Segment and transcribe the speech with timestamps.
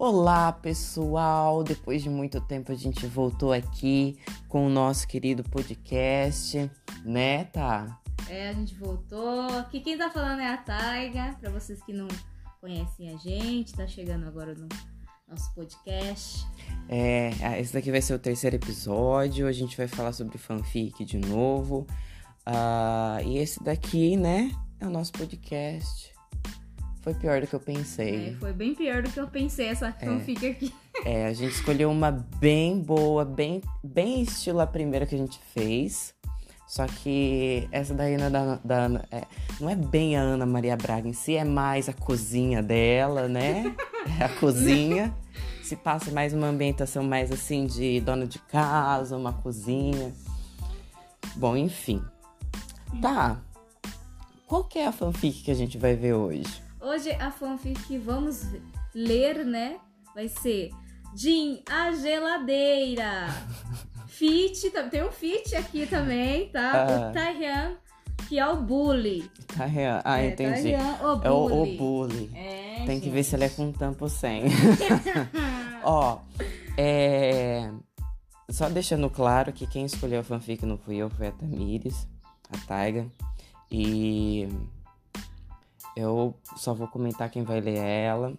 [0.00, 1.64] Olá, pessoal!
[1.64, 4.16] Depois de muito tempo a gente voltou aqui
[4.48, 6.70] com o nosso querido podcast,
[7.04, 8.00] né, tá?
[8.28, 9.40] É, a gente voltou.
[9.58, 12.06] Aqui quem tá falando é a Taiga, para vocês que não
[12.60, 14.68] conhecem a gente, tá chegando agora no
[15.28, 16.46] nosso podcast.
[16.88, 21.18] É, esse daqui vai ser o terceiro episódio, a gente vai falar sobre fanfic de
[21.18, 21.88] novo.
[22.46, 26.16] Uh, e esse daqui, né, é o nosso podcast.
[27.08, 28.28] Foi pior do que eu pensei.
[28.28, 30.04] É, foi bem pior do que eu pensei essa É.
[30.06, 30.74] fanfic aqui.
[31.06, 35.38] É, a gente escolheu uma bem boa, bem, bem estilo a primeira que a gente
[35.54, 36.12] fez.
[36.66, 39.22] Só que essa daí não é, da, da- é,
[39.60, 43.74] não é bem a Ana Maria Braga em si, é mais a cozinha dela, né?
[44.20, 45.14] É a cozinha.
[45.62, 50.12] Se passa mais uma ambientação mais assim de dona de casa, uma cozinha.
[51.36, 52.02] Bom, enfim.
[53.00, 53.40] Tá.
[54.46, 56.67] Qual que é a fanfic que a gente vai ver hoje?
[56.80, 58.46] Hoje a fanfic que vamos
[58.94, 59.78] ler, né,
[60.14, 60.70] vai ser
[61.14, 63.26] Jim, a geladeira.
[64.06, 66.72] Fit, tem um Fit aqui também, tá?
[66.86, 67.10] Ah.
[67.10, 67.76] O Taehyung,
[68.28, 69.30] que é o bully.
[69.56, 70.00] Real.
[70.04, 70.72] Ah, é, entendi.
[70.72, 71.76] Taehyung, o É o, o bully.
[71.76, 72.30] bully.
[72.34, 73.56] É, Tem que ver se ele é gente.
[73.56, 74.44] com tampa ou sem.
[75.84, 76.18] Ó,
[76.76, 77.70] é.
[78.50, 82.06] Só deixando claro que quem escolheu a fanfic não fui eu, foi a Tamires,
[82.52, 83.06] a Taiga.
[83.70, 84.48] E
[85.96, 88.34] eu só vou comentar quem vai ler é ela.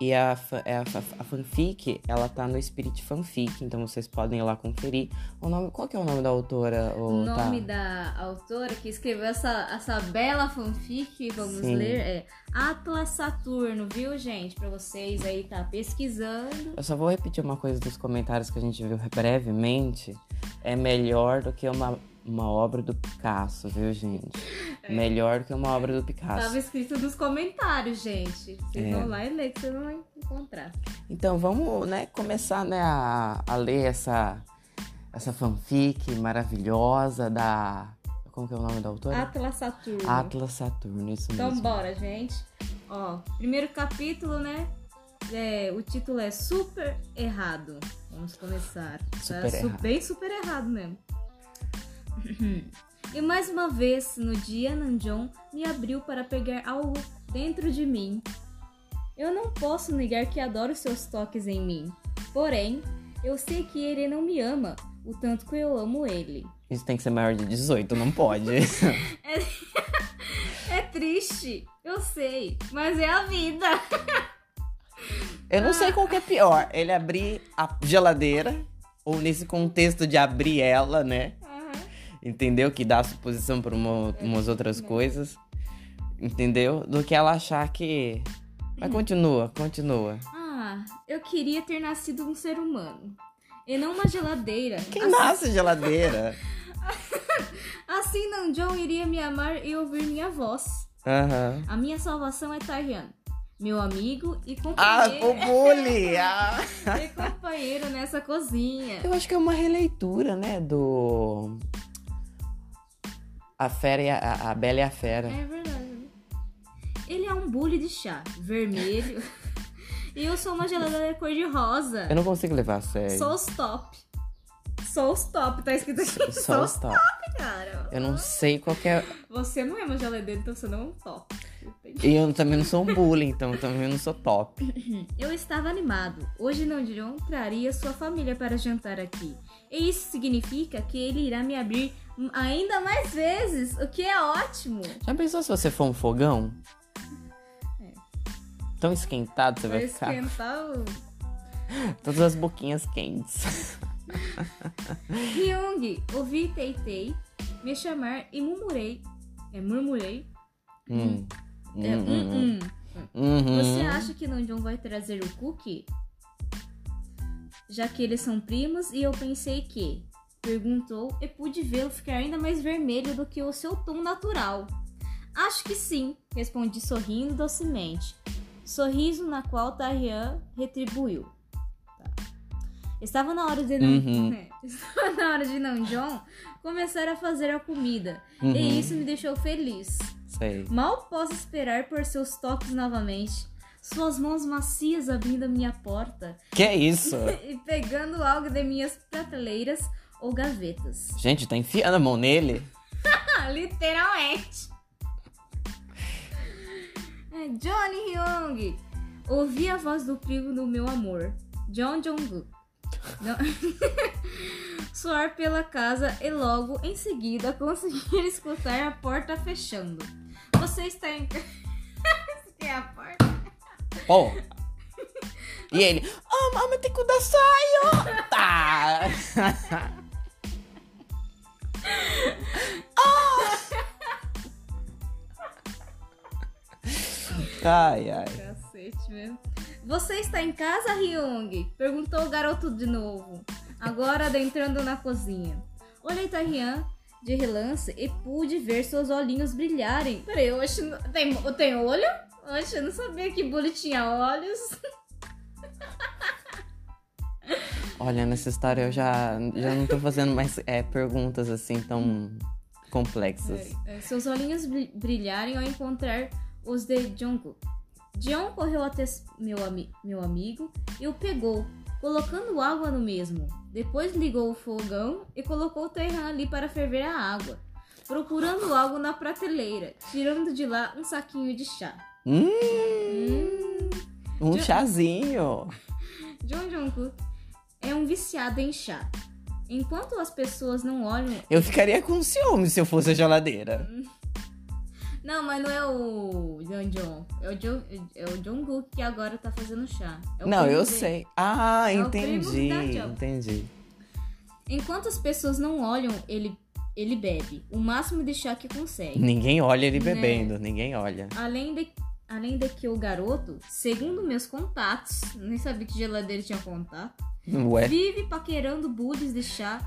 [0.00, 0.84] E a, é a,
[1.18, 5.10] a fanfic, ela tá no Spirit Fanfic, então vocês podem ir lá conferir.
[5.40, 6.94] O nome, qual que é o nome da autora?
[6.96, 7.44] O tá?
[7.44, 11.74] nome da autora que escreveu essa, essa bela fanfic vamos Sim.
[11.74, 14.54] ler é Atlas Saturno, viu, gente?
[14.54, 16.74] Pra vocês aí tá pesquisando.
[16.76, 20.16] Eu só vou repetir uma coisa dos comentários que a gente viu brevemente.
[20.62, 21.98] É melhor do que uma,
[22.28, 24.28] uma obra do Picasso, viu, gente?
[24.88, 26.46] Melhor do que uma obra do Picasso.
[26.46, 28.56] Tava escrito nos comentários, gente.
[28.56, 28.90] Vocês É.
[28.92, 30.72] vão lá e ler que vocês vão encontrar.
[31.08, 34.42] Então vamos, né, começar, né, a, a ler essa,
[35.12, 37.88] essa fanfic maravilhosa da...
[38.32, 39.22] Como que é o nome da autora?
[39.22, 40.08] Atlas Saturno.
[40.08, 41.62] Atlas Saturno, isso Então mesmo.
[41.62, 42.34] bora, gente.
[42.88, 44.68] Ó, primeiro capítulo, né?
[45.32, 47.78] É, o título é Super Errado.
[48.12, 49.00] Vamos começar.
[49.20, 49.80] Super Su- errado.
[49.80, 50.96] Bem super errado mesmo.
[53.14, 56.94] E mais uma vez, no dia, Nanjon me abriu para pegar algo
[57.32, 58.22] dentro de mim.
[59.16, 61.92] Eu não posso negar que adoro seus toques em mim.
[62.32, 62.82] Porém,
[63.24, 66.46] eu sei que ele não me ama o tanto que eu amo ele.
[66.70, 68.46] Isso tem que ser maior de 18, não pode.
[70.70, 73.66] É triste, eu sei, mas é a vida.
[75.48, 78.54] Eu não sei qual que é pior, ele abrir a geladeira,
[79.02, 81.32] ou nesse contexto de abrir ela, né?
[82.22, 82.70] Entendeu?
[82.70, 85.36] Que dá suposição para uma, umas outras coisas,
[86.20, 86.84] entendeu?
[86.86, 88.22] Do que ela achar que.
[88.76, 90.18] Mas continua, continua.
[90.26, 93.14] Ah, eu queria ter nascido um ser humano.
[93.66, 94.76] E não uma geladeira.
[94.90, 96.34] Quem assim, nasce geladeira?
[97.86, 100.88] assim Nanjon iria me amar e ouvir minha voz.
[101.06, 101.62] Aham.
[101.68, 103.10] A minha salvação é Tarian,
[103.60, 106.16] meu amigo e Ah, o companheiro, bully!
[106.18, 106.58] Ah.
[107.02, 109.00] e companheiro nessa cozinha.
[109.02, 110.60] Eu acho que é uma releitura, né?
[110.60, 111.58] Do.
[113.58, 115.28] A Fera e a, a- Bela e a Fera.
[115.28, 116.08] É verdade.
[117.08, 119.20] Ele é um bully de chá, vermelho.
[120.14, 122.06] e eu sou uma geladeira cor-de-rosa.
[122.08, 123.18] Eu não consigo levar a sério.
[123.18, 123.98] Sou os top.
[124.92, 126.32] Sou os top, tá escrito aqui.
[126.32, 126.94] Sou os os top.
[126.94, 127.88] top, cara.
[127.90, 129.04] Eu não sei qual que é.
[129.28, 131.34] Você não é uma geladeira, então você não é um top.
[132.02, 134.62] E eu também não sou um bully, então eu também não sou top.
[135.18, 136.26] Eu estava animado.
[136.38, 139.34] Hoje Nandiron traria sua família para jantar aqui.
[139.70, 141.92] E isso significa que ele irá me abrir
[142.32, 144.82] ainda mais vezes, o que é ótimo.
[145.06, 146.52] Já pensou se você for um fogão?
[147.80, 147.92] É.
[148.80, 150.14] Tão esquentado você vai, Vai ficar.
[150.14, 150.84] esquentar o...
[152.02, 153.78] Todas as boquinhas quentes.
[155.10, 157.14] Hyung, ouvi Teitei
[157.62, 159.02] me chamar e murmurei.
[159.52, 160.26] É, murmurei.
[160.90, 161.26] Hum.
[161.76, 162.58] É, Hum, hum, hum, hum.
[163.14, 163.38] hum.
[163.38, 163.56] Uhum.
[163.58, 165.84] Você acha que Nanjon vai trazer o cookie?
[167.70, 170.07] Já que eles são primos e eu pensei que.
[170.40, 174.66] Perguntou e pude vê-lo ficar ainda mais vermelho do que o seu tom natural.
[175.34, 178.14] Acho que sim, respondi sorrindo docemente.
[178.64, 181.26] Sorriso na qual Tarian retribuiu.
[181.52, 182.10] Tá.
[183.00, 183.88] Estava na hora de não.
[183.88, 184.30] Uhum.
[184.30, 184.48] né?
[184.62, 186.20] Estava na hora de Nanjon
[186.62, 188.22] começar a fazer a comida.
[188.42, 188.54] Uhum.
[188.54, 189.98] E isso me deixou feliz.
[190.26, 190.64] Sei.
[190.68, 193.46] Mal posso esperar por seus toques novamente.
[193.80, 197.16] Suas mãos macias abrindo a minha porta Que é isso?
[197.48, 199.80] e pegando algo de minhas prateleiras
[200.20, 201.08] ou gavetas.
[201.18, 202.62] Gente, tá enfiando a mão nele?
[203.52, 204.68] Literalmente.
[207.32, 208.76] É, Johnny Hyung,
[209.28, 211.34] Ouvi a voz do primo do meu amor,
[211.68, 212.46] John Jong-gu.
[214.94, 220.02] Soar pela casa e logo em seguida conseguir escutar a porta fechando.
[220.58, 221.28] Você está em.
[221.28, 223.26] Você tem a porta?
[224.08, 224.32] Ó.
[225.70, 228.24] E ele, ah, mama, tem que dar saio.
[228.30, 229.94] Tá.
[237.64, 238.24] Ai, ai.
[238.24, 239.38] Cacete mesmo.
[239.84, 241.70] Você está em casa, Hyung?
[241.76, 243.44] Perguntou o garoto de novo,
[243.80, 245.62] agora adentrando na cozinha.
[246.02, 246.84] Olhei Taehyung
[247.22, 250.22] de relance e pude ver seus olhinhos brilharem.
[250.22, 250.82] Peraí, acho.
[251.12, 252.06] Tem, tem olho?
[252.58, 254.58] Oxe, eu não sabia que Bully tinha olhos.
[258.00, 262.30] Olha, nessa história eu já, já não tô fazendo mais é, perguntas assim tão
[262.90, 263.72] complexas.
[263.86, 266.28] É, seus olhinhos bri- brilharem ao encontrar
[266.64, 267.58] os de Jungkook.
[268.20, 269.04] Jeon correu até
[269.38, 271.66] meu, ami- meu amigo e o pegou,
[272.00, 273.48] colocando água no mesmo.
[273.72, 277.58] Depois ligou o fogão e colocou o Taehyung ali para ferver a água,
[278.06, 281.94] procurando algo na prateleira, tirando de lá um saquinho de chá.
[282.24, 283.90] Hum, Hum,
[284.40, 285.68] um Já- chazinho.
[286.44, 287.12] John Jungkook
[287.82, 289.08] é um viciado em chá.
[289.70, 293.88] Enquanto as pessoas não olham Eu ficaria com ciúme se eu fosse a geladeira.
[295.22, 297.26] Não, mas não é o John John.
[297.42, 297.82] É o John,
[298.16, 300.18] é o Jungkook que agora tá fazendo chá.
[300.38, 300.96] É Não, eu dele.
[300.98, 301.26] sei.
[301.36, 302.70] Ah, É entendi.
[302.70, 303.64] Entendi.
[304.70, 306.56] Enquanto as pessoas não olham, ele,
[306.96, 309.18] ele bebe o máximo de chá que consegue.
[309.18, 310.14] Ninguém olha ele Né?
[310.14, 311.28] bebendo, ninguém olha.
[311.36, 311.88] Além de,
[312.26, 317.22] além de que o garoto, segundo meus contatos, nem sabia que geladeira tinha contato,
[317.54, 317.88] Ué?
[317.88, 319.80] vive paquerando bullies de chá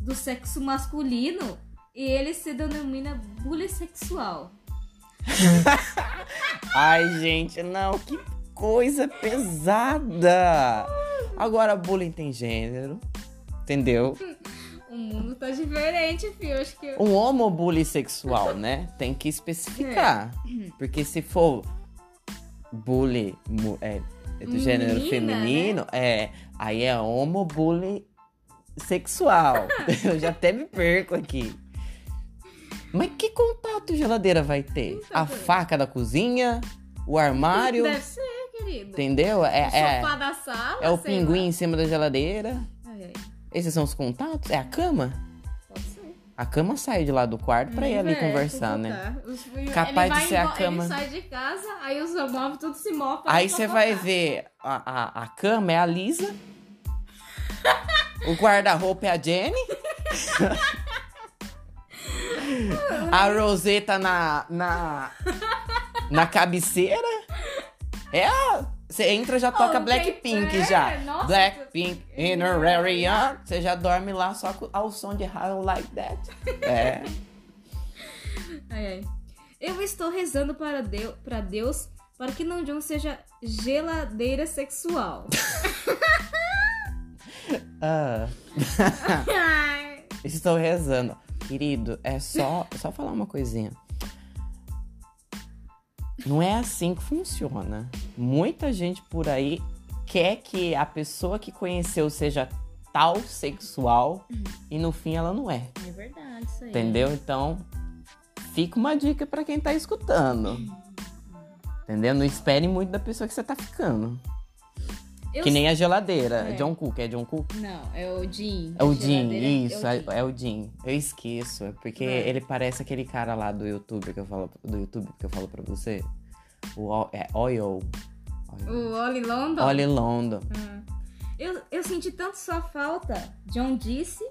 [0.00, 1.58] do sexo masculino
[1.94, 4.52] e ele se denomina bully sexual.
[6.74, 8.18] Ai, gente, não, que
[8.52, 10.86] coisa pesada.
[11.36, 13.00] Agora, bullying tem gênero,
[13.62, 14.16] entendeu?
[14.90, 16.60] O mundo tá diferente, filho.
[16.60, 16.96] Acho que.
[17.00, 18.88] Um homo bullying sexual, né?
[18.98, 20.30] Tem que especificar.
[20.78, 21.64] Porque se for
[22.72, 23.36] bullying
[23.80, 24.00] é,
[24.40, 28.04] do gênero Menina, feminino, é, aí é homo bullying
[28.76, 29.68] sexual.
[30.04, 31.54] Eu já até me perco aqui.
[32.92, 34.92] Mas que contato geladeira vai ter?
[34.92, 36.60] Então, A faca da cozinha?
[37.06, 37.82] O armário?
[37.82, 38.20] Deve ser,
[38.56, 38.90] querido.
[38.90, 39.44] Entendeu?
[39.44, 40.78] É, o é, sofá da sala.
[40.80, 41.46] é o pinguim lá.
[41.46, 42.62] em cima da geladeira.
[42.86, 43.12] Ai, ai,
[43.52, 44.50] Esses são os contatos?
[44.50, 45.12] É a cama?
[46.36, 49.16] A cama sai de lá do quarto pra ir ali É, conversar, né?
[49.24, 50.84] Os- ele Capaz de ser a cama.
[50.84, 53.22] Ele sai de casa, aí os móveis tudo se mofam.
[53.26, 56.34] Aí você vai ver a, a, a cama é a Lisa.
[58.26, 59.54] o guarda-roupa é a Jenny.
[63.12, 65.10] a Roseta na, na,
[66.10, 67.00] na cabeceira.
[68.12, 68.66] É a.
[68.94, 70.98] Você entra já toca Oh, Blackpink é, já.
[71.00, 71.26] nossa.
[71.26, 73.40] Blackpink in a area.
[73.44, 76.30] Você já dorme lá só com, ao som de How Like That.
[76.62, 77.02] É.
[78.70, 79.00] Ai, ai.
[79.60, 85.26] Eu estou rezando para Deus, para Deus para que não John seja geladeira sexual.
[87.82, 88.28] Ah.
[90.24, 91.14] Estou rezando.
[91.46, 93.70] Querido, é só, só falar uma coisinha.
[96.26, 97.88] Não é assim que funciona.
[98.16, 99.60] Muita gente por aí
[100.06, 102.48] quer que a pessoa que conheceu seja
[102.92, 104.26] tal sexual
[104.70, 105.68] e no fim ela não é.
[105.86, 106.70] é verdade isso aí.
[106.70, 107.12] Entendeu?
[107.12, 107.58] Então,
[108.54, 110.56] fica uma dica pra quem tá escutando.
[111.82, 112.14] Entendeu?
[112.14, 114.18] Não espere muito da pessoa que você tá ficando.
[115.34, 116.50] Eu Que nem a geladeira.
[116.50, 116.52] É.
[116.52, 117.54] John Cook, é John Cook?
[117.56, 118.74] Não, é o Jim.
[118.78, 120.06] É o Jim, geladeira isso, é é, o Jim.
[120.18, 120.72] é o Jim.
[120.84, 122.28] Eu esqueço, é porque É.
[122.28, 125.48] ele parece aquele cara lá do YouTube que eu falo, do YouTube que eu falo
[125.48, 126.04] pra você.
[126.76, 127.80] O é Oil.
[128.68, 129.64] O Oli London.
[129.66, 130.40] Oli London.
[130.56, 130.82] Hum.
[131.38, 133.14] Eu, eu senti tanto sua falta,
[133.46, 134.24] John disse,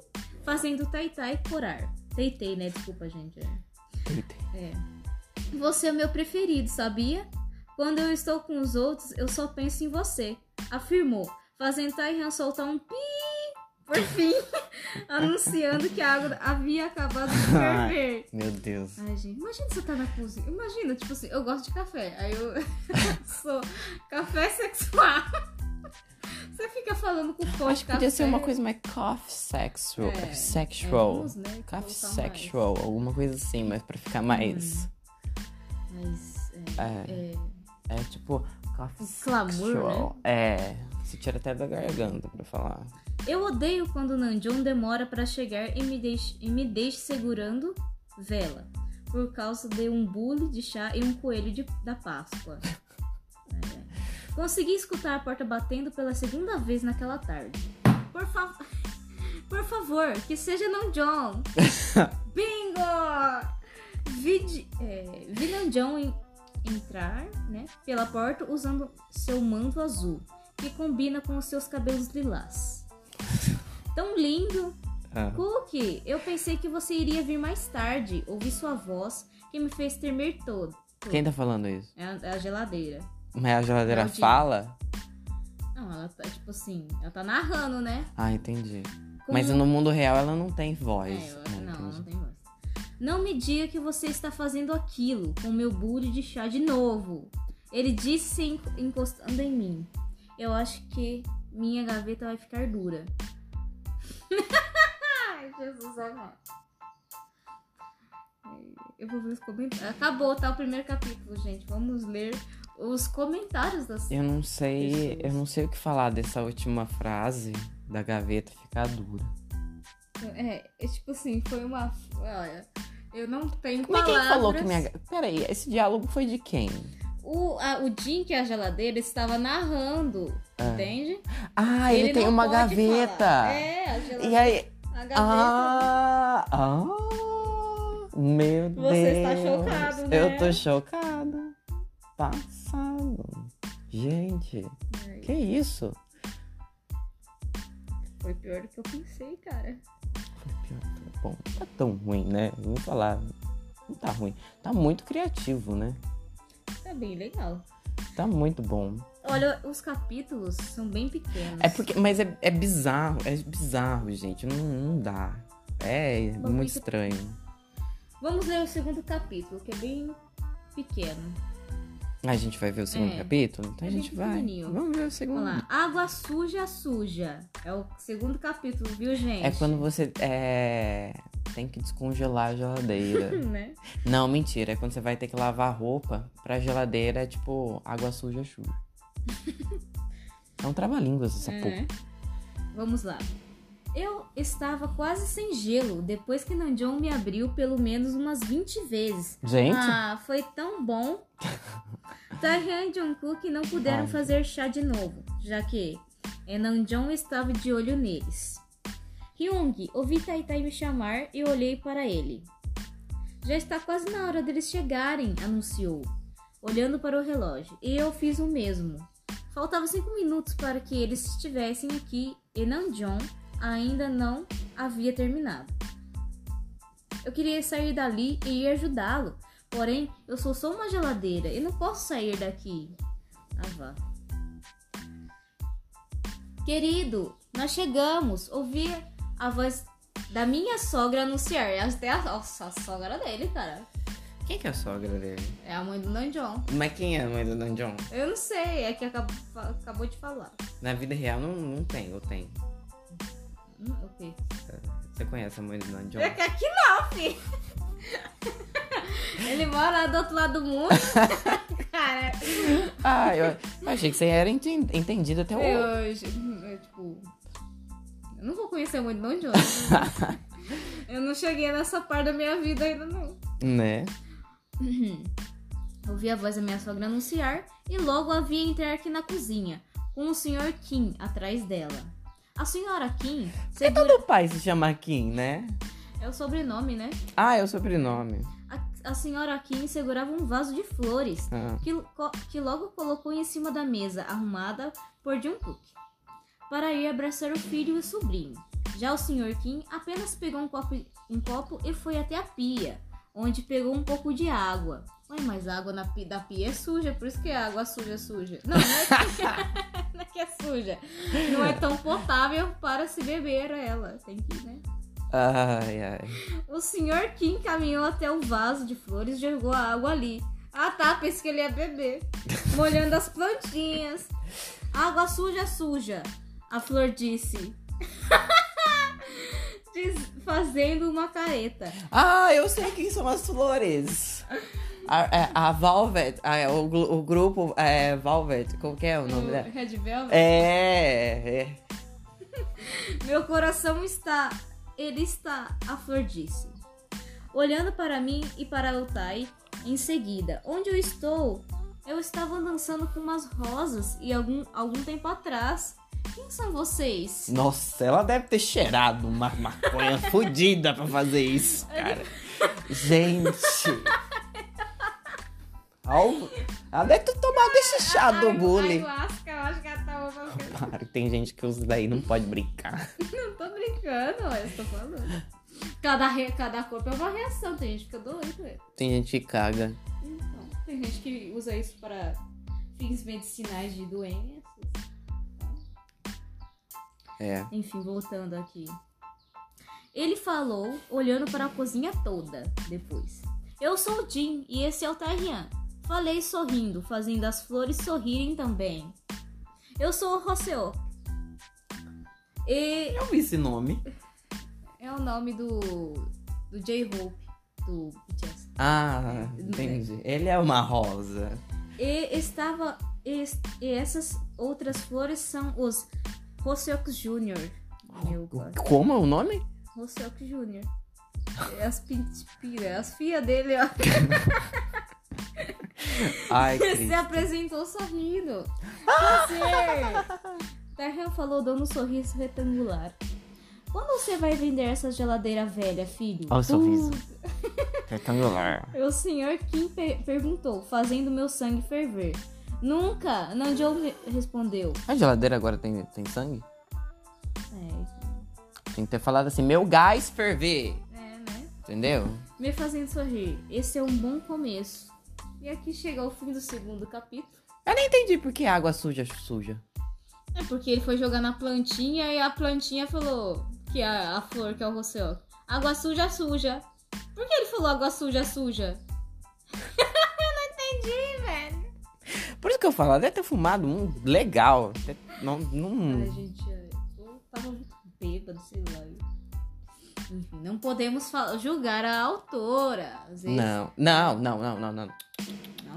[0.44, 1.94] fazendo tai-tai corar.
[2.16, 2.70] Teitei, né?
[2.70, 3.40] Desculpa, gente.
[3.42, 4.58] é.
[4.58, 4.72] É.
[5.58, 7.28] Você é o meu preferido, sabia?
[7.76, 10.38] Quando eu estou com os outros, eu só penso em você.
[10.72, 12.96] Afirmou, fazendo Taihan soltar um pi
[13.86, 14.34] por fim,
[15.10, 18.28] anunciando que a água havia acabado de ferver.
[18.32, 18.98] Meu Deus.
[19.00, 20.48] Ai, gente, imagina você tá na cozinha.
[20.48, 22.16] Imagina, tipo assim, eu gosto de café.
[22.18, 22.54] Aí eu
[23.26, 23.62] sou
[24.10, 25.22] café sexual.
[26.56, 28.16] Você fica falando com fome Acho que podia café.
[28.18, 30.10] ser uma coisa mais coffee sexual.
[30.12, 31.12] É, sexual.
[31.12, 31.92] é, vamos, né, coffee colocar mais.
[32.16, 32.78] sexual.
[32.80, 34.88] Alguma coisa assim, mas pra ficar mais.
[35.92, 37.12] Mas, é, É,
[37.90, 38.46] é, é tipo.
[38.76, 40.18] Coffee clamor, sexual.
[40.24, 40.76] É.
[41.04, 42.82] Se tira até da garganta pra falar.
[43.28, 47.74] Eu odeio quando o Nanjon demora pra chegar e me deixe, e me segurando
[48.18, 48.68] vela.
[49.12, 52.60] Por causa de um bule de chá e um coelho de- da Páscoa.
[53.54, 54.34] É.
[54.34, 57.60] Consegui escutar a porta batendo pela segunda vez naquela tarde.
[58.12, 58.66] Por favor.
[59.48, 61.44] Por favor, que seja não John.
[62.34, 63.48] Bingo!
[64.10, 66.14] Vi, é, vi não John en-
[66.66, 70.22] entrar né, pela porta usando seu manto azul,
[70.58, 72.86] que combina com os seus cabelos lilás.
[73.96, 74.74] Tão lindo!
[75.16, 75.32] Ah.
[75.36, 78.24] Cookie, eu pensei que você iria vir mais tarde.
[78.26, 80.76] Ouvi sua voz, que me fez tremer todo.
[81.10, 81.94] Quem tá falando isso?
[81.96, 83.00] É a, é a geladeira.
[83.36, 84.76] Mas a geladeira fala?
[85.76, 88.06] Não, ela tá, tipo assim, ela tá narrando, né?
[88.18, 88.82] Ah, entendi.
[89.26, 91.12] Como- Mas no mundo real ela não tem voz.
[91.14, 91.98] É, eu- Ah, não, entendi.
[91.98, 92.34] não tem voz.
[93.00, 97.30] Não me diga que você está fazendo aquilo com meu bule de chá de novo.
[97.72, 99.88] Ele disse encostando em mim.
[100.38, 103.06] Eu acho que minha gaveta vai ficar dura.
[105.60, 106.38] Jesus amado.
[108.98, 109.90] Eu vou ver os comentários.
[109.90, 110.52] Acabou, tá?
[110.52, 111.66] O primeiro capítulo, gente.
[111.68, 112.34] Vamos ler
[112.78, 114.10] os comentários das.
[114.10, 115.20] Eu não sei, Pessoas.
[115.24, 117.54] eu não sei o que falar dessa última frase
[117.90, 119.24] da gaveta ficar dura.
[120.36, 121.94] É, é tipo assim, foi uma.
[122.18, 122.66] Olha,
[123.14, 124.18] eu não tenho Mas palavras.
[124.18, 124.92] quem falou que minha.
[125.10, 126.70] Peraí, esse diálogo foi de quem?
[127.24, 131.20] O, a, o Jim, que é a geladeira, estava narrando, entende?
[131.56, 133.18] Ah, ele, tem não uma gaveta.
[133.18, 133.54] falar.
[133.54, 134.28] É, a geladeira.
[134.28, 134.72] E aí.
[134.94, 135.16] A gaveta.
[135.18, 136.84] Ah, ah,
[138.16, 138.88] meu Deus.
[138.88, 140.22] Você está chocado, né?
[140.22, 141.56] Eu tô chocado.
[142.18, 143.24] Passado.
[143.90, 144.66] Gente,
[145.22, 145.94] que isso?
[148.20, 149.78] Foi pior do que eu pensei, cara.
[151.24, 152.52] Bom, não tá tão ruim, né?
[152.58, 153.18] Vamos falar.
[153.88, 154.36] Não tá ruim.
[154.62, 155.96] Tá muito criativo, né?
[156.84, 157.62] Tá bem legal.
[158.14, 158.98] Tá muito bom.
[159.24, 161.60] Olha, os capítulos são bem pequenos.
[161.62, 164.46] É porque, mas é, é bizarro, é bizarro, gente.
[164.46, 165.34] Não, não dá.
[165.80, 167.18] É Bom, muito estranho.
[168.22, 170.14] Vamos ler o segundo capítulo, que é bem
[170.76, 171.34] pequeno.
[172.26, 173.18] A gente vai ver o segundo É.
[173.18, 173.74] capítulo?
[173.76, 174.30] Então É a gente vai.
[174.30, 174.72] pequenininho.
[174.72, 175.44] Vamos ver o segundo.
[175.44, 175.68] Vamos lá.
[175.70, 177.40] Água suja, suja.
[177.66, 179.46] É o segundo capítulo, viu, gente?
[179.46, 181.14] É quando você é,
[181.54, 183.30] tem que descongelar a geladeira.
[183.46, 183.74] né?
[184.06, 184.72] Não, mentira.
[184.72, 188.44] É quando você vai ter que lavar a roupa pra geladeira, é tipo água suja,
[188.44, 188.72] suja.
[190.64, 191.76] É um trava-línguas essa porra.
[191.76, 191.88] É.
[192.74, 193.18] Vamos lá.
[193.94, 199.38] Eu estava quase sem gelo depois que Nanjon me abriu pelo menos umas 20 vezes.
[199.44, 201.22] Gente, Ah, foi tão bom.
[202.42, 204.08] Taehyung e Jungkook não puderam Ai.
[204.08, 206.00] fazer chá de novo, já que
[206.48, 208.60] Nanjon estava de olho neles.
[209.40, 212.44] Hyung, ouvi Taitai me chamar e olhei para ele.
[213.46, 216.02] Já está quase na hora deles chegarem, anunciou,
[216.62, 217.78] olhando para o relógio.
[217.82, 218.98] E eu fiz o mesmo.
[219.54, 223.18] Faltavam cinco minutos para que eles estivessem aqui e Nanjon
[223.60, 224.46] ainda não
[224.76, 225.72] havia terminado.
[227.26, 229.38] Eu queria sair dali e ir ajudá-lo,
[229.74, 232.96] porém eu sou só uma geladeira e não posso sair daqui.
[233.58, 233.96] Ah, vá.
[236.66, 238.50] Querido, nós chegamos.
[238.52, 238.90] Ouvi
[239.38, 239.86] a voz
[240.30, 241.68] da minha sogra anunciar.
[241.88, 243.82] Até a, nossa, a sogra dele, cara.
[244.48, 245.46] quem que é a sogra dele?
[245.66, 246.64] É a mãe do Nanjon.
[246.72, 247.96] Mas quem é a mãe do Nanjon?
[248.12, 250.52] Eu não sei, é que acabou, acabou de falar.
[250.82, 252.50] Na vida real não, não tem, ou tem.
[253.80, 254.34] Hum, o quê?
[255.12, 256.20] Você conhece a mãe do Nanjon?
[256.20, 257.38] É que aqui não, fi.
[259.40, 260.90] Ele mora lá do outro lado do mundo.
[261.92, 262.32] Cara,
[263.04, 263.46] Ah, eu,
[263.82, 265.62] eu achei que você era enten- entendido até o.
[265.62, 267.22] eu, eu, tipo.
[268.38, 269.52] Eu não vou conhecer muito não, John.
[271.10, 273.38] Eu não cheguei nessa parte da minha vida ainda, não.
[273.62, 274.06] Né?
[276.10, 279.82] Ouvi a voz da minha sogra anunciar e logo a vi entrar aqui na cozinha,
[280.16, 280.74] com o Sr.
[280.82, 282.02] Kim atrás dela.
[282.58, 284.06] A senhora Kim segura...
[284.08, 285.68] Todo pai se chama Kim, né?
[286.22, 287.10] É o sobrenome, né?
[287.36, 288.42] Ah, é o sobrenome.
[289.04, 291.78] A, senhora Kim segurava um vaso de flores Ah.
[291.84, 291.92] que,
[292.50, 294.92] que logo colocou em cima da mesa arrumada
[295.22, 295.80] por Jungkook
[296.70, 298.56] para ir abraçar o filho e o sobrinho.
[298.98, 299.56] Já o Sr.
[299.62, 300.96] Kim apenas pegou um copo,
[301.30, 303.00] um copo e foi até a pia,
[303.34, 305.06] onde pegou um pouco de água.
[305.30, 308.14] Ué, mas a água na da pia é suja, por isso que a água suja
[308.14, 308.60] é suja.
[308.66, 309.44] Não, não é que,
[310.14, 311.00] não é, que é suja.
[311.52, 314.20] Não é tão potável para se beber ela.
[314.26, 314.80] Tem que, né?
[315.34, 316.20] Ai, ai.
[316.68, 317.34] O Sr.
[317.36, 320.44] Kim caminhou até o vaso de flores e jogou a água ali.
[320.72, 322.22] Ah tá, pensei que ele ia beber.
[322.76, 324.28] Molhando as plantinhas.
[324.94, 326.22] Água suja, suja.
[326.72, 327.74] A flor disse.
[329.94, 331.92] Diz- fazendo uma careta.
[332.12, 334.44] Ah, eu sei quem são as flores.
[335.08, 339.52] A, é, a Velvet, a- o, o grupo é, Velvet, como que é o nome
[339.52, 339.68] dela?
[339.72, 340.32] Red Velvet.
[340.36, 341.76] É, é.
[343.26, 344.50] Meu coração está.
[344.98, 346.68] Ele está, a flor disse.
[347.54, 349.48] Olhando para mim e para o Tai
[349.86, 350.62] em seguida.
[350.66, 351.64] Onde eu estou?
[352.06, 355.96] Eu estava dançando com umas rosas e algum, algum tempo atrás.
[356.36, 357.48] Quem são vocês?
[357.50, 362.24] Nossa, ela deve ter cheirado uma maconha fodida pra fazer isso, cara.
[362.90, 363.50] Gente.
[366.06, 366.50] Al-
[366.92, 369.04] Ela deve ter tomado esse chá do bullying.
[369.04, 373.10] Ayahuasca, acho que ela tava tem gente que usa daí, não pode brincar.
[373.32, 375.44] Não tô brincando, eu tô falando.
[376.02, 376.52] Cada, re...
[376.52, 378.80] Cada corpo é uma reação, tem gente que fica doido.
[378.98, 379.96] Tem gente que caga.
[380.24, 382.34] Então, tem gente que usa isso para
[382.98, 384.64] fins medicinais de doenças.
[387.40, 387.66] É.
[387.72, 388.86] Enfim, voltando aqui.
[390.14, 393.42] Ele falou, olhando para a cozinha toda depois.
[393.82, 395.70] Eu sou o Jim e esse é o Tarian.
[396.04, 399.14] Falei sorrindo, fazendo as flores sorrirem também.
[400.00, 400.92] Eu sou o Roseo.
[402.68, 404.02] E Eu vi esse nome.
[405.00, 405.80] é o nome do,
[406.72, 407.36] do J-Hope,
[407.86, 408.70] do BTS.
[408.78, 410.20] Ah, entendi.
[410.24, 411.58] Ele é uma rosa.
[412.00, 412.98] E estava.
[413.26, 413.44] E,
[413.82, 416.08] e essas outras flores são os
[416.62, 417.70] Roseok Jr.
[418.88, 419.62] Como é o nome?
[419.96, 420.82] Roseok Jr.
[421.78, 422.04] É as
[422.98, 423.88] as filhas dele, ó.
[426.50, 427.14] Ai, Se Cristo.
[427.14, 428.66] apresentou sorrindo.
[429.06, 429.60] Você!
[430.96, 433.14] Tarhan falou dando um sorriso retangular.
[433.92, 436.48] Quando você vai vender essa geladeira velha, filho?
[436.50, 437.12] Olha o sorriso.
[438.08, 438.88] Retangular.
[438.96, 442.36] O senhor Kim per- perguntou, fazendo meu sangue ferver.
[442.82, 443.54] Nunca!
[443.56, 444.94] Nanjou re- respondeu.
[445.08, 446.62] A geladeira agora tem, tem sangue?
[447.74, 450.96] É, Tem que ter falado assim, meu gás ferver.
[451.14, 451.18] é,
[451.52, 451.68] né?
[451.80, 452.28] Entendeu?
[452.60, 453.58] Me fazendo sorrir.
[453.70, 455.08] Esse é um bom começo.
[455.64, 457.48] E aqui chega o fim do segundo capítulo.
[457.86, 459.82] Eu nem entendi por que água suja suja.
[460.54, 464.74] É porque ele foi jogar na plantinha e a plantinha falou que a, a flor,
[464.74, 465.38] que é o roceó.
[465.66, 466.82] Água suja, suja.
[467.34, 469.00] Por que ele falou água suja, suja?
[469.98, 471.94] Eu não entendi, velho.
[472.60, 474.92] Por isso que eu falo, deve ter fumado um legal.
[475.42, 476.24] Não, não...
[476.24, 476.64] Ai, gente,
[477.18, 479.33] eu tava muito bêbado, sei lá.
[480.32, 481.32] Enfim, não podemos
[481.62, 483.12] julgar a autora.
[483.44, 485.06] Não, não, não, não, não, não.
[485.08, 485.14] não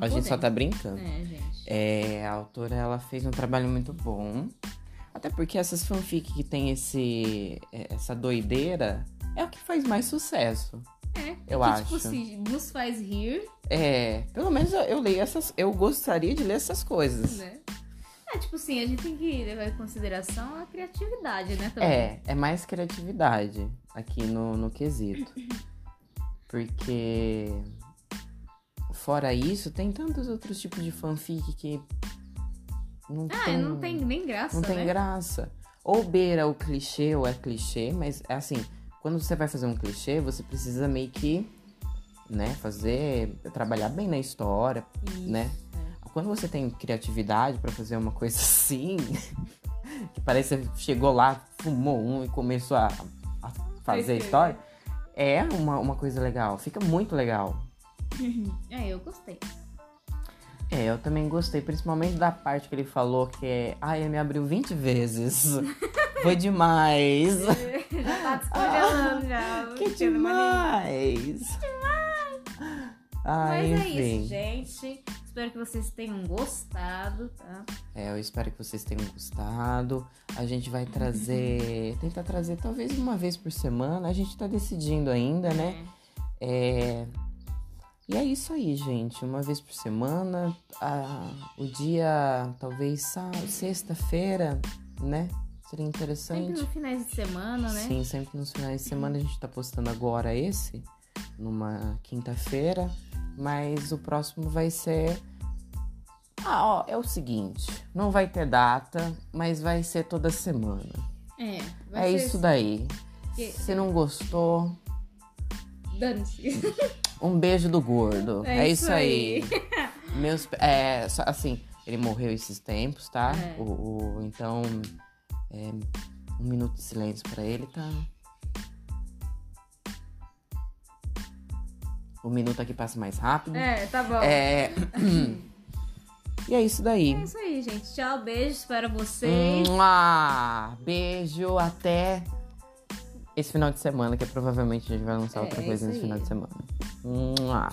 [0.00, 0.40] A gente só podemos.
[0.40, 0.98] tá brincando.
[0.98, 1.46] É, gente.
[1.66, 4.48] É, a autora, ela fez um trabalho muito bom.
[5.14, 10.04] Até porque essas fanfic que tem esse, é, essa doideira é o que faz mais
[10.04, 10.80] sucesso.
[11.14, 11.84] É, Eu que, acho.
[11.84, 16.44] Tipo, se nos faz rir, É, pelo menos eu, eu leio essas, eu gostaria de
[16.44, 17.38] ler essas coisas.
[17.38, 17.58] né?
[18.34, 21.70] É, tipo assim, a gente tem que levar em consideração a criatividade, né?
[21.72, 21.88] Também.
[21.88, 25.32] É, é mais criatividade aqui no, no quesito.
[26.46, 27.50] Porque
[28.92, 31.80] fora isso, tem tantos outros tipos de fanfic que
[33.10, 34.84] não Ah, tem, não tem nem graça, não tem né?
[34.84, 35.50] graça.
[35.82, 38.64] Ou beira o clichê ou é clichê, mas é assim,
[39.00, 41.48] quando você vai fazer um clichê, você precisa meio que,
[42.28, 45.50] né, fazer, trabalhar bem na história, Isso, né?
[46.12, 48.96] Quando você tem criatividade pra fazer uma coisa assim,
[50.14, 52.88] que parece que você chegou lá, fumou um e começou a
[53.86, 54.58] fazer a história,
[55.14, 57.56] é uma, uma coisa legal, fica muito legal.
[58.70, 59.38] É, eu gostei.
[60.70, 63.76] É, eu também gostei, principalmente da parte que ele falou que é.
[63.80, 65.54] Ai, ele me abriu 20 vezes.
[66.22, 67.38] Foi demais.
[67.44, 69.74] já tá descongelando já.
[69.76, 70.82] que Tendo mania.
[70.82, 71.58] demais.
[73.24, 74.20] Ai, Mas é enfim.
[74.20, 75.04] isso, gente.
[75.36, 77.62] Espero que vocês tenham gostado, tá?
[77.94, 80.08] É, eu espero que vocês tenham gostado.
[80.34, 81.94] A gente vai trazer.
[82.00, 84.08] tentar trazer talvez uma vez por semana.
[84.08, 85.86] A gente tá decidindo ainda, né?
[86.40, 87.06] É.
[88.08, 89.26] E é isso aí, gente.
[89.26, 90.56] Uma vez por semana.
[90.80, 93.14] ah, o dia, talvez
[93.46, 94.58] sexta-feira,
[95.02, 95.28] né?
[95.68, 96.62] Seria Sempre interessante.
[96.62, 97.82] no finais de semana, né?
[97.82, 99.18] Sim, sempre nos finais de semana.
[99.18, 100.82] A gente tá postando agora esse,
[101.38, 102.90] numa quinta-feira.
[103.36, 105.20] Mas o próximo vai ser.
[106.44, 110.92] Ah, ó, é o seguinte: não vai ter data, mas vai ser toda semana.
[111.38, 111.56] É.
[111.58, 112.86] é vai ser- isso daí.
[113.34, 114.74] Que- Se não gostou,
[115.98, 116.60] Dane-se.
[117.20, 118.42] um beijo do gordo.
[118.46, 119.42] É, É isso isso aí.
[120.16, 123.32] Meus, é, assim, ele morreu esses tempos, tá?
[123.36, 123.60] É.
[123.60, 124.62] O, o- então,
[125.50, 125.70] é,
[126.40, 127.90] um minuto de silêncio pra ele, tá?
[132.26, 133.54] O minuto aqui passa mais rápido.
[133.54, 134.16] É, tá bom.
[134.16, 134.72] É.
[136.48, 137.14] e é isso daí.
[137.14, 137.94] É isso aí, gente.
[137.94, 138.50] Tchau, beijo.
[138.50, 139.68] Espero vocês.
[139.68, 140.76] Mua!
[140.80, 142.24] Beijo, até
[143.36, 145.98] esse final de semana, que provavelmente a gente vai lançar É, outra é coisa nesse
[145.98, 146.02] aí.
[146.04, 146.56] final de semana.
[147.04, 147.68] Mua!